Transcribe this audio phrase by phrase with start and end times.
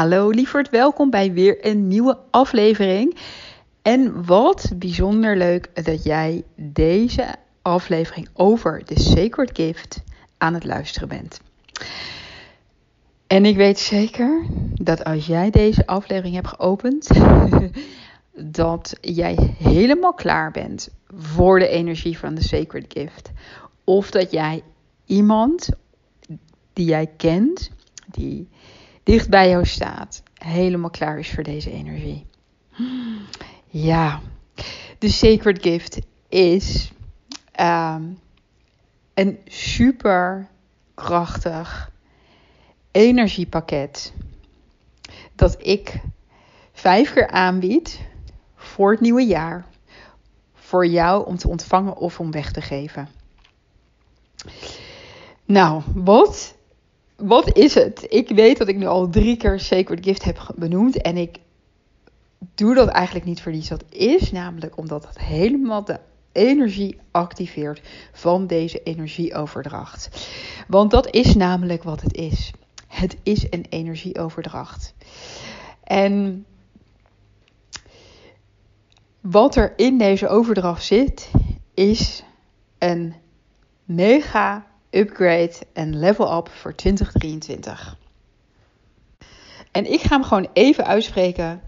[0.00, 3.16] Hallo lieverd, welkom bij weer een nieuwe aflevering.
[3.82, 10.02] En wat bijzonder leuk dat jij deze aflevering over de Sacred Gift
[10.38, 11.40] aan het luisteren bent.
[13.26, 17.08] En ik weet zeker dat als jij deze aflevering hebt geopend,
[18.60, 23.30] dat jij helemaal klaar bent voor de energie van de Sacred Gift.
[23.84, 24.62] Of dat jij
[25.06, 25.68] iemand
[26.72, 27.70] die jij kent,
[28.06, 28.48] die
[29.02, 32.26] dicht bij jou staat, helemaal klaar is voor deze energie.
[33.66, 34.20] Ja,
[34.98, 36.92] de Sacred Gift is
[37.52, 38.02] ehm,
[39.14, 40.48] een super
[40.94, 41.90] krachtig
[42.90, 44.12] energiepakket
[45.34, 46.00] dat ik
[46.72, 48.00] vijf keer aanbied
[48.56, 49.64] voor het nieuwe jaar.
[50.54, 53.08] Voor jou om te ontvangen of om weg te geven.
[55.44, 56.54] Nou, wat
[57.22, 58.06] wat is het?
[58.08, 61.02] Ik weet dat ik nu al drie keer Sacred Gift heb benoemd.
[61.02, 61.38] En ik
[62.54, 63.68] doe dat eigenlijk niet voor niets.
[63.68, 65.98] Dat is namelijk omdat het helemaal de
[66.32, 67.80] energie activeert
[68.12, 70.28] van deze energieoverdracht.
[70.68, 72.50] Want dat is namelijk wat het is.
[72.86, 74.94] Het is een energieoverdracht.
[75.84, 76.44] En
[79.20, 81.30] wat er in deze overdracht zit,
[81.74, 82.24] is
[82.78, 83.14] een
[83.84, 87.96] mega upgrade en level up voor 2023.
[89.72, 91.60] En ik ga hem gewoon even uitspreken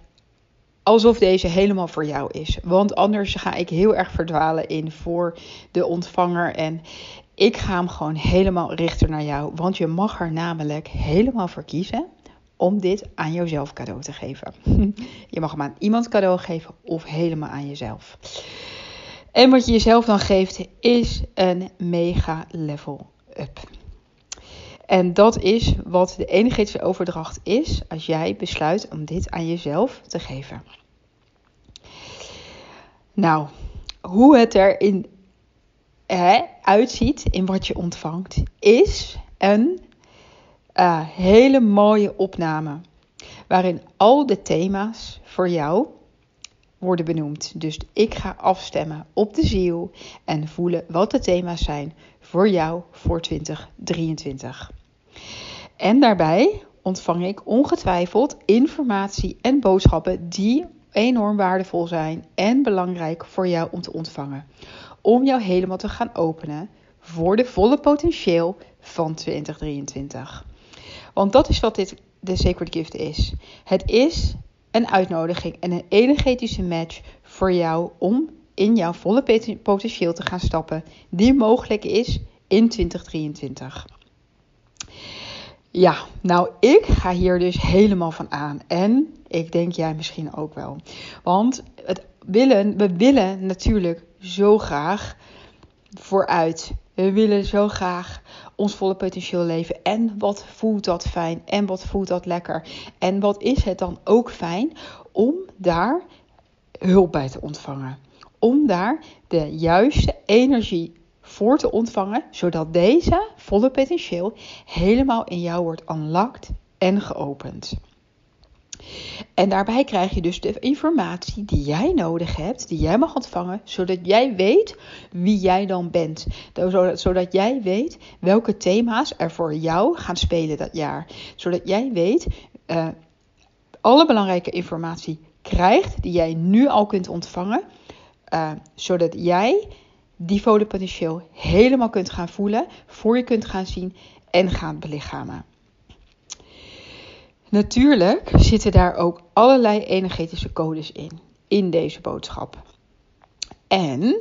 [0.82, 2.58] alsof deze helemaal voor jou is.
[2.62, 5.38] Want anders ga ik heel erg verdwalen in voor
[5.70, 6.54] de ontvanger.
[6.54, 6.80] En
[7.34, 9.52] ik ga hem gewoon helemaal richten naar jou.
[9.54, 12.06] Want je mag er namelijk helemaal voor kiezen
[12.56, 14.54] om dit aan jouzelf cadeau te geven.
[15.28, 18.18] Je mag hem aan iemand cadeau geven of helemaal aan jezelf.
[19.32, 23.11] En wat je jezelf dan geeft is een mega level
[24.86, 30.00] En dat is wat de energetische overdracht is als jij besluit om dit aan jezelf
[30.06, 30.62] te geven.
[33.12, 33.46] Nou,
[34.00, 35.06] hoe het erin
[36.06, 39.80] hè, uitziet in wat je ontvangt, is een
[40.74, 42.80] uh, hele mooie opname.
[43.46, 45.86] Waarin al de thema's voor jou
[46.78, 47.60] worden benoemd.
[47.60, 49.90] Dus ik ga afstemmen op de ziel
[50.24, 51.92] en voelen wat de thema's zijn
[52.22, 54.72] voor jou voor 2023.
[55.76, 63.48] En daarbij ontvang ik ongetwijfeld informatie en boodschappen die enorm waardevol zijn en belangrijk voor
[63.48, 64.46] jou om te ontvangen.
[65.00, 66.68] Om jou helemaal te gaan openen
[67.00, 70.44] voor de volle potentieel van 2023.
[71.14, 73.32] Want dat is wat dit de Sacred Gift is.
[73.64, 74.34] Het is
[74.70, 79.22] een uitnodiging en een energetische match voor jou om in jouw volle
[79.62, 83.86] potentieel te gaan stappen, die mogelijk is in 2023.
[85.70, 88.60] Ja, nou, ik ga hier dus helemaal van aan.
[88.66, 90.76] En ik denk jij misschien ook wel.
[91.22, 95.16] Want het willen, we willen natuurlijk zo graag
[96.00, 96.72] vooruit.
[96.94, 98.22] We willen zo graag
[98.54, 99.82] ons volle potentieel leven.
[99.82, 101.42] En wat voelt dat fijn?
[101.46, 102.66] En wat voelt dat lekker?
[102.98, 104.72] En wat is het dan ook fijn
[105.12, 106.02] om daar
[106.78, 107.98] hulp bij te ontvangen?
[108.42, 114.32] Om daar de juiste energie voor te ontvangen, zodat deze volle potentieel
[114.66, 117.74] helemaal in jou wordt unlocked en geopend.
[119.34, 123.60] En daarbij krijg je dus de informatie die jij nodig hebt, die jij mag ontvangen,
[123.64, 124.76] zodat jij weet
[125.10, 126.26] wie jij dan bent.
[126.94, 131.06] Zodat, jij weet welke thema's er voor jou gaan spelen dat jaar.
[131.36, 132.26] Zodat jij weet
[132.66, 132.88] uh,
[133.80, 137.62] alle belangrijke informatie krijgt die jij nu al kunt ontvangen.
[138.34, 139.68] Uh, zodat jij
[140.16, 143.96] die potentieel helemaal kunt gaan voelen, voor je kunt gaan zien
[144.30, 145.44] en gaan belichamen.
[147.48, 151.10] Natuurlijk zitten daar ook allerlei energetische codes in,
[151.48, 152.62] in deze boodschap.
[153.68, 154.16] En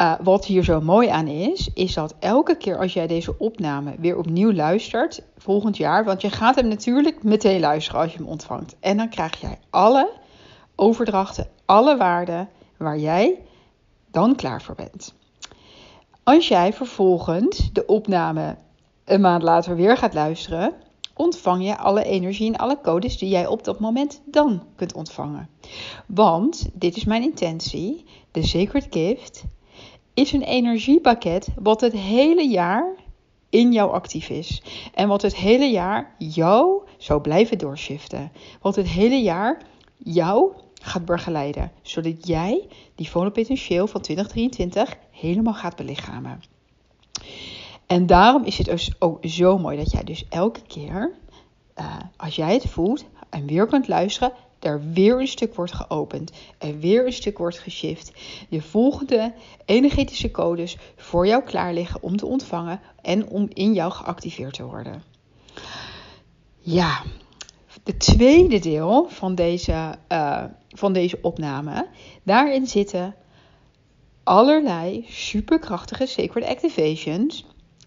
[0.00, 3.94] uh, wat hier zo mooi aan is, is dat elke keer als jij deze opname
[3.98, 8.26] weer opnieuw luistert, volgend jaar, want je gaat hem natuurlijk meteen luisteren als je hem
[8.26, 8.76] ontvangt.
[8.80, 10.10] En dan krijg jij alle
[10.74, 13.42] overdrachten, alle waarden waar jij
[14.10, 15.14] dan klaar voor bent.
[16.22, 18.56] Als jij vervolgens de opname
[19.04, 20.74] een maand later weer gaat luisteren,
[21.14, 25.48] ontvang je alle energie en alle codes die jij op dat moment dan kunt ontvangen.
[26.06, 29.44] Want, dit is mijn intentie, de Sacred Gift
[30.14, 32.94] is een energiepakket wat het hele jaar
[33.50, 34.62] in jou actief is.
[34.94, 38.32] En wat het hele jaar jou zou blijven doorshiften.
[38.60, 39.62] Wat het hele jaar
[39.96, 40.52] jou
[40.86, 41.72] gaat begeleiden.
[41.82, 46.42] Zodat jij die volle potentieel van 2023 helemaal gaat belichamen.
[47.86, 51.12] En daarom is het dus ook zo mooi dat jij dus elke keer,
[51.78, 56.32] uh, als jij het voelt, en weer kunt luisteren, er weer een stuk wordt geopend.
[56.58, 58.12] Er weer een stuk wordt geshift.
[58.48, 59.32] De volgende
[59.64, 64.64] energetische codes voor jou klaar liggen om te ontvangen en om in jou geactiveerd te
[64.64, 65.02] worden.
[66.58, 67.02] Ja,
[67.86, 71.86] de tweede deel van deze, uh, van deze opname.
[72.22, 73.14] Daarin zitten
[74.22, 77.44] allerlei superkrachtige sacred activations.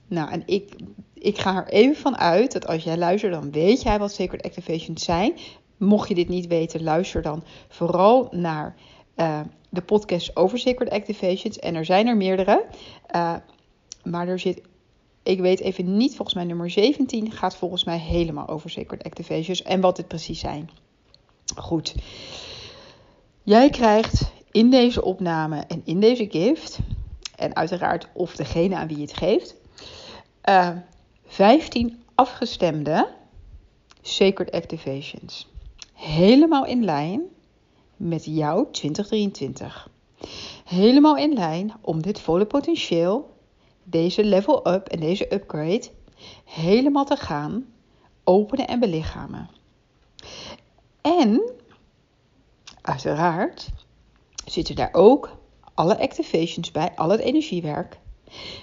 [0.08, 0.76] Nou, en ik,
[1.14, 4.44] ik ga er even van uit dat als jij luistert, dan weet jij wat sacred
[4.44, 5.34] activations zijn.
[5.78, 8.76] Mocht je dit niet weten, luister dan vooral naar
[9.16, 11.60] uh, de podcast over sacred activations.
[11.60, 12.66] En er zijn er meerdere.
[13.16, 13.36] Uh,
[14.04, 14.62] maar er zit
[15.30, 19.62] ik weet even niet, volgens mij nummer 17 gaat volgens mij helemaal over Sacred Activations
[19.62, 20.70] en wat dit precies zijn.
[21.56, 21.96] Goed.
[23.44, 26.80] Jij krijgt in deze opname en in deze gift,
[27.36, 29.56] en uiteraard of degene aan wie je het geeft,
[30.50, 30.78] uh, eh,
[31.26, 33.08] 15 afgestemde
[34.02, 35.48] Sacred Activations.
[35.94, 37.22] Helemaal in lijn
[37.98, 39.90] met jouw 2023.
[40.66, 43.38] Helemaal in lijn om dit volle potentieel
[43.90, 45.88] deze level up en deze upgrade
[46.46, 47.66] helemaal te gaan
[48.24, 49.50] openen en belichamen.
[51.02, 51.52] En
[52.82, 53.70] uiteraard
[54.46, 55.38] zitten daar ook
[55.74, 58.00] alle activations bij, al het energiewerk,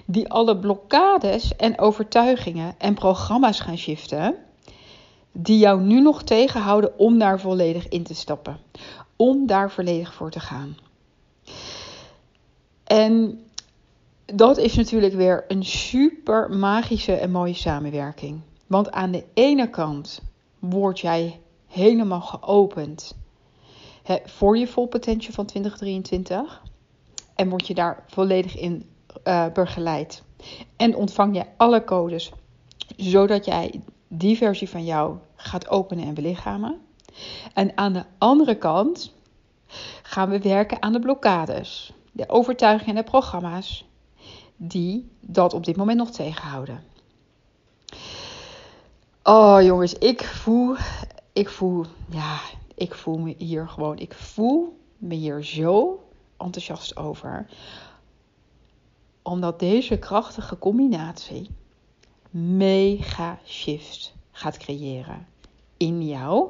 [0.05, 4.37] die alle blokkades en overtuigingen en programma's gaan shiften,
[5.32, 8.58] die jou nu nog tegenhouden om daar volledig in te stappen,
[9.17, 10.76] om daar volledig voor te gaan.
[12.84, 13.45] En
[14.34, 18.40] dat is natuurlijk weer een super magische en mooie samenwerking.
[18.67, 20.23] Want aan de ene kant
[20.58, 23.17] word jij helemaal geopend
[24.25, 26.62] voor je vol potential van 2023
[27.34, 28.88] en word je daar volledig in
[29.25, 30.23] uh, begeleid.
[30.76, 32.32] En ontvang je alle codes
[32.96, 36.81] zodat jij die versie van jou gaat openen en belichamen.
[37.55, 39.14] En aan de andere kant
[40.02, 43.87] gaan we werken aan de blokkades, de overtuigingen en de programma's
[44.56, 46.85] die dat op dit moment nog tegenhouden.
[49.23, 50.76] Oh jongens, ik voel,
[51.32, 52.41] ik voel, ja,
[52.75, 56.05] ik voel me hier gewoon, ik voel me hier zo
[56.37, 57.47] enthousiast over.
[59.23, 61.50] Omdat deze krachtige combinatie
[62.31, 65.26] mega shift gaat creëren
[65.76, 66.49] in jou,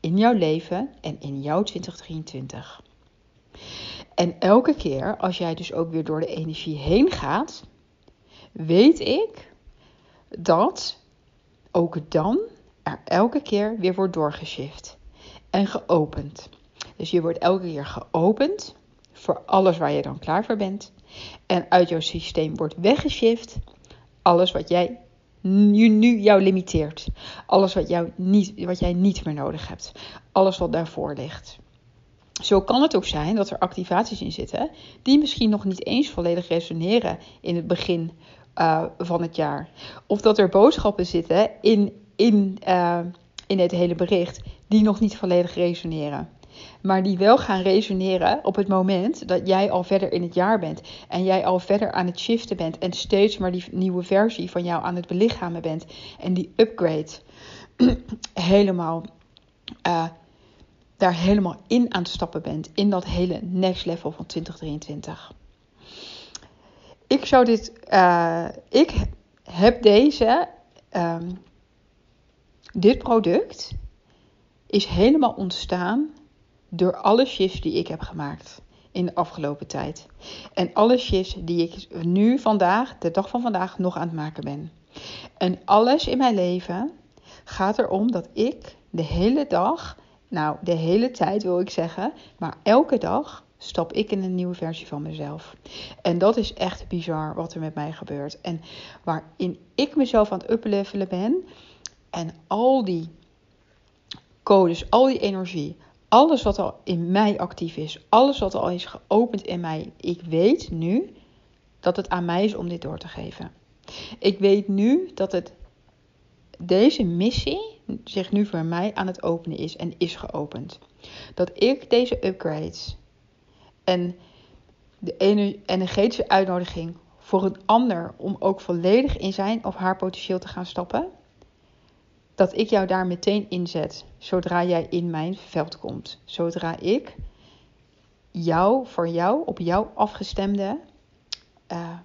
[0.00, 2.82] in jouw leven en in jouw 2023.
[4.22, 7.64] En elke keer als jij dus ook weer door de energie heen gaat,
[8.52, 9.52] weet ik
[10.38, 10.98] dat
[11.70, 12.38] ook dan
[12.82, 14.98] er elke keer weer wordt doorgeshift
[15.50, 16.48] en geopend.
[16.96, 18.76] Dus je wordt elke keer geopend
[19.12, 20.92] voor alles waar je dan klaar voor bent.
[21.46, 23.58] En uit jouw systeem wordt weggeshift
[24.22, 25.00] alles wat jij
[25.40, 27.08] nu, nu jou limiteert.
[27.46, 29.92] Alles wat, jou niet, wat jij niet meer nodig hebt.
[30.32, 31.60] Alles wat daarvoor ligt.
[32.42, 34.70] Zo kan het ook zijn dat er activaties in zitten
[35.02, 38.10] die misschien nog niet eens volledig resoneren in het begin
[38.58, 39.68] uh, van het jaar.
[40.06, 42.98] Of dat er boodschappen zitten in, in, uh,
[43.46, 46.28] in het hele bericht die nog niet volledig resoneren.
[46.80, 50.58] Maar die wel gaan resoneren op het moment dat jij al verder in het jaar
[50.58, 50.80] bent.
[51.08, 52.78] En jij al verder aan het shiften bent.
[52.78, 55.86] En steeds maar die nieuwe versie van jou aan het belichamen bent.
[56.20, 57.10] En die upgrade
[58.34, 59.04] helemaal
[59.86, 60.04] uh,
[61.02, 62.70] daar helemaal in aan het stappen bent.
[62.74, 65.32] In dat hele next level van 2023.
[67.06, 67.72] Ik zou dit.
[67.92, 68.94] Uh, ik
[69.42, 70.48] heb deze.
[70.96, 71.42] Um,
[72.72, 73.72] dit product
[74.66, 76.10] is helemaal ontstaan
[76.68, 80.06] door alle shifts die ik heb gemaakt in de afgelopen tijd.
[80.54, 84.44] En alle shifts die ik nu vandaag, de dag van vandaag, nog aan het maken
[84.44, 84.72] ben.
[85.38, 86.90] En alles in mijn leven
[87.44, 89.96] gaat erom dat ik de hele dag
[90.32, 94.54] nou, de hele tijd wil ik zeggen, maar elke dag stap ik in een nieuwe
[94.54, 95.56] versie van mezelf.
[96.02, 98.40] En dat is echt bizar wat er met mij gebeurt.
[98.40, 98.60] En
[99.04, 101.44] waarin ik mezelf aan het uplevelen ben
[102.10, 103.08] en al die
[104.42, 105.76] codes, al die energie,
[106.08, 110.20] alles wat al in mij actief is, alles wat al is geopend in mij, ik
[110.20, 111.14] weet nu
[111.80, 113.50] dat het aan mij is om dit door te geven.
[114.18, 115.52] Ik weet nu dat het
[116.58, 117.71] deze missie
[118.04, 120.78] zich nu voor mij aan het openen is en is geopend.
[121.34, 122.96] Dat ik deze upgrades
[123.84, 124.16] en
[124.98, 125.16] de
[125.66, 130.66] energetische uitnodiging voor een ander om ook volledig in zijn of haar potentieel te gaan
[130.66, 131.08] stappen,
[132.34, 136.20] dat ik jou daar meteen inzet zodra jij in mijn veld komt.
[136.24, 137.16] Zodra ik
[138.30, 140.78] jou voor jou op jou afgestemde
[141.72, 141.98] uh,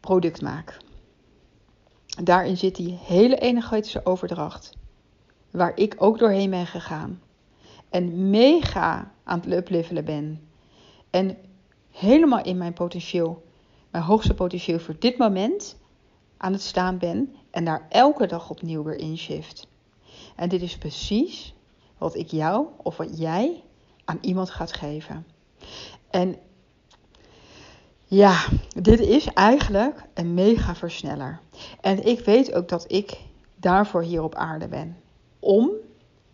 [0.00, 0.76] product maak.
[2.22, 4.72] Daarin zit die hele energetische overdracht
[5.50, 7.22] waar ik ook doorheen ben gegaan.
[7.90, 10.48] En mega aan het uplevelen ben.
[11.10, 11.36] En
[11.90, 13.44] helemaal in mijn potentieel,
[13.90, 15.76] mijn hoogste potentieel voor dit moment
[16.36, 17.34] aan het staan ben.
[17.50, 19.66] En daar elke dag opnieuw weer in shift.
[20.36, 21.54] En dit is precies
[21.98, 23.62] wat ik jou of wat jij
[24.04, 25.26] aan iemand gaat geven.
[26.10, 26.36] En
[28.14, 31.40] ja, dit is eigenlijk een mega versneller.
[31.80, 33.20] En ik weet ook dat ik
[33.56, 34.96] daarvoor hier op aarde ben.
[35.38, 35.70] Om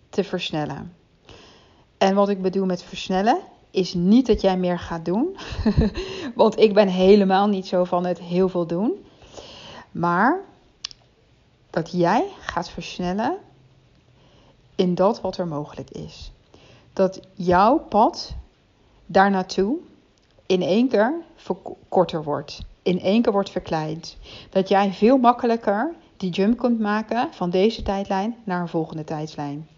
[0.08, 0.94] te versnellen.
[1.98, 3.38] En wat ik bedoel met versnellen
[3.70, 5.36] is niet dat jij meer gaat doen.
[6.34, 9.06] Want ik ben helemaal niet zo van het heel veel doen.
[9.90, 10.40] Maar
[11.70, 13.36] dat jij gaat versnellen
[14.74, 16.32] in dat wat er mogelijk is.
[16.92, 18.34] Dat jouw pad
[19.06, 19.78] daar naartoe
[20.50, 21.14] in één keer
[21.88, 22.60] korter wordt.
[22.82, 24.16] In één keer wordt verkleind.
[24.50, 29.68] Dat jij veel makkelijker die jump kunt maken van deze tijdlijn naar een volgende tijdlijn.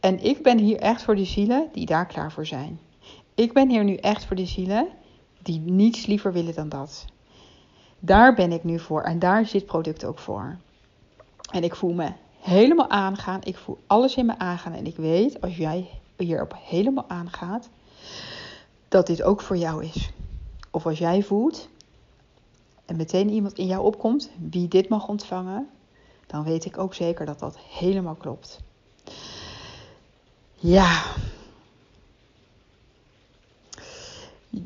[0.00, 2.80] En ik ben hier echt voor de zielen die daar klaar voor zijn.
[3.34, 4.88] Ik ben hier nu echt voor de zielen
[5.42, 7.04] die niets liever willen dan dat.
[7.98, 10.56] Daar ben ik nu voor en daar zit product ook voor.
[11.52, 13.40] En ik voel me helemaal aangaan.
[13.42, 14.72] Ik voel alles in me aangaan.
[14.72, 17.68] En ik weet, als jij hierop helemaal aangaat,
[18.88, 20.10] dat dit ook voor jou is.
[20.70, 21.68] Of als jij voelt
[22.84, 25.68] en meteen iemand in jou opkomt wie dit mag ontvangen,
[26.26, 28.60] dan weet ik ook zeker dat dat helemaal klopt.
[30.54, 31.02] Ja.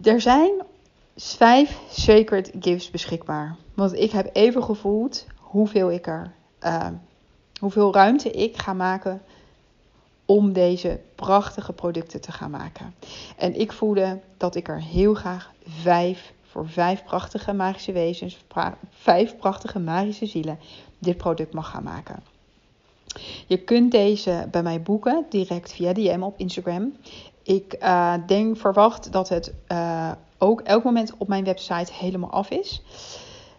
[0.02, 0.62] Er zijn
[1.16, 3.56] vijf sacred gifts beschikbaar.
[3.74, 6.88] Want ik heb even gevoeld hoeveel ik er, uh,
[7.60, 9.22] hoeveel ruimte ik ga maken
[10.32, 12.94] om deze prachtige producten te gaan maken.
[13.36, 18.44] En ik voelde dat ik er heel graag vijf voor vijf prachtige magische wezens,
[18.90, 20.58] vijf prachtige magische zielen,
[20.98, 22.22] dit product mag gaan maken.
[23.46, 26.96] Je kunt deze bij mij boeken direct via DM op Instagram.
[27.42, 32.50] Ik uh, denk, verwacht dat het uh, ook elk moment op mijn website helemaal af
[32.50, 32.82] is.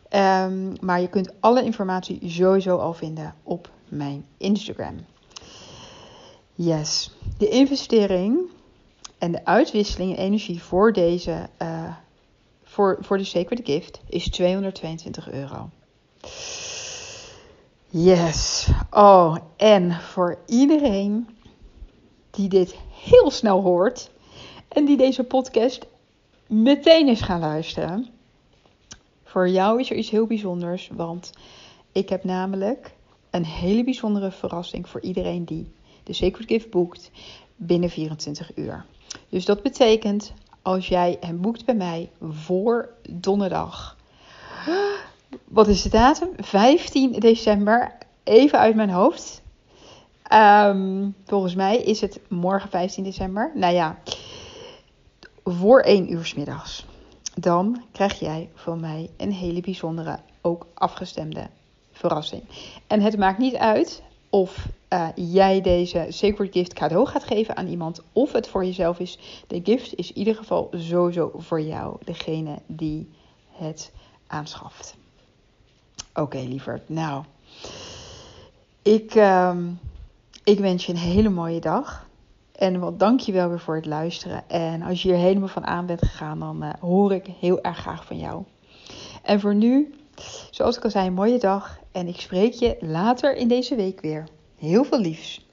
[0.10, 4.96] Um, maar je kunt alle informatie sowieso al vinden op mijn Instagram.
[6.55, 8.39] Yes, de investering
[9.17, 11.95] en de uitwisseling in energie voor deze, uh,
[12.63, 15.69] voor, voor de Sacred Gift is 222 euro.
[17.89, 18.67] Yes.
[18.91, 21.27] Oh, en voor iedereen
[22.31, 24.12] die dit heel snel hoort
[24.67, 25.86] en die deze podcast
[26.48, 28.07] meteen is gaan luisteren.
[29.24, 31.31] Voor jou is er iets heel bijzonders, want
[31.91, 32.93] ik heb namelijk
[33.29, 35.72] een hele bijzondere verrassing voor iedereen die
[36.03, 37.12] de Sacred Gift boekt
[37.55, 38.86] binnen 24 uur.
[39.29, 43.98] Dus dat betekent als jij hem boekt bij mij voor donderdag.
[45.48, 46.29] Wat is de datum?
[46.38, 47.98] 15 december.
[48.24, 49.41] Even uit mijn hoofd.
[50.33, 53.51] Um, volgens mij is het morgen 15 december.
[53.55, 53.98] Nou ja,
[55.43, 56.86] voor 1 uur s middags.
[57.36, 61.48] Dan krijg jij van mij een hele bijzondere, ook afgestemde
[61.91, 62.43] verrassing.
[62.88, 67.67] En het maakt niet uit of uh, jij deze Sacred Gift cadeau gaat geven aan
[67.67, 69.43] iemand of het voor jezelf is.
[69.47, 73.09] De gift is in ieder geval sowieso voor jou, degene die
[73.51, 73.91] het
[74.27, 74.95] aanschaft.
[76.09, 76.89] Oké, okay, lieverd.
[76.89, 77.23] Nou,
[78.81, 79.57] ik, uh,
[80.43, 82.07] ik wens je een hele mooie dag.
[82.51, 84.50] En wat dank je wel weer voor het luisteren.
[84.50, 87.77] En als je hier helemaal van aan bent gegaan, dan uh, hoor ik heel erg
[87.77, 88.43] graag van jou.
[89.23, 89.93] En voor nu,
[90.51, 91.79] zoals ik al zei, een mooie dag.
[91.91, 94.27] En ik spreek je later in deze week weer.
[94.63, 95.52] Heel veel liefs.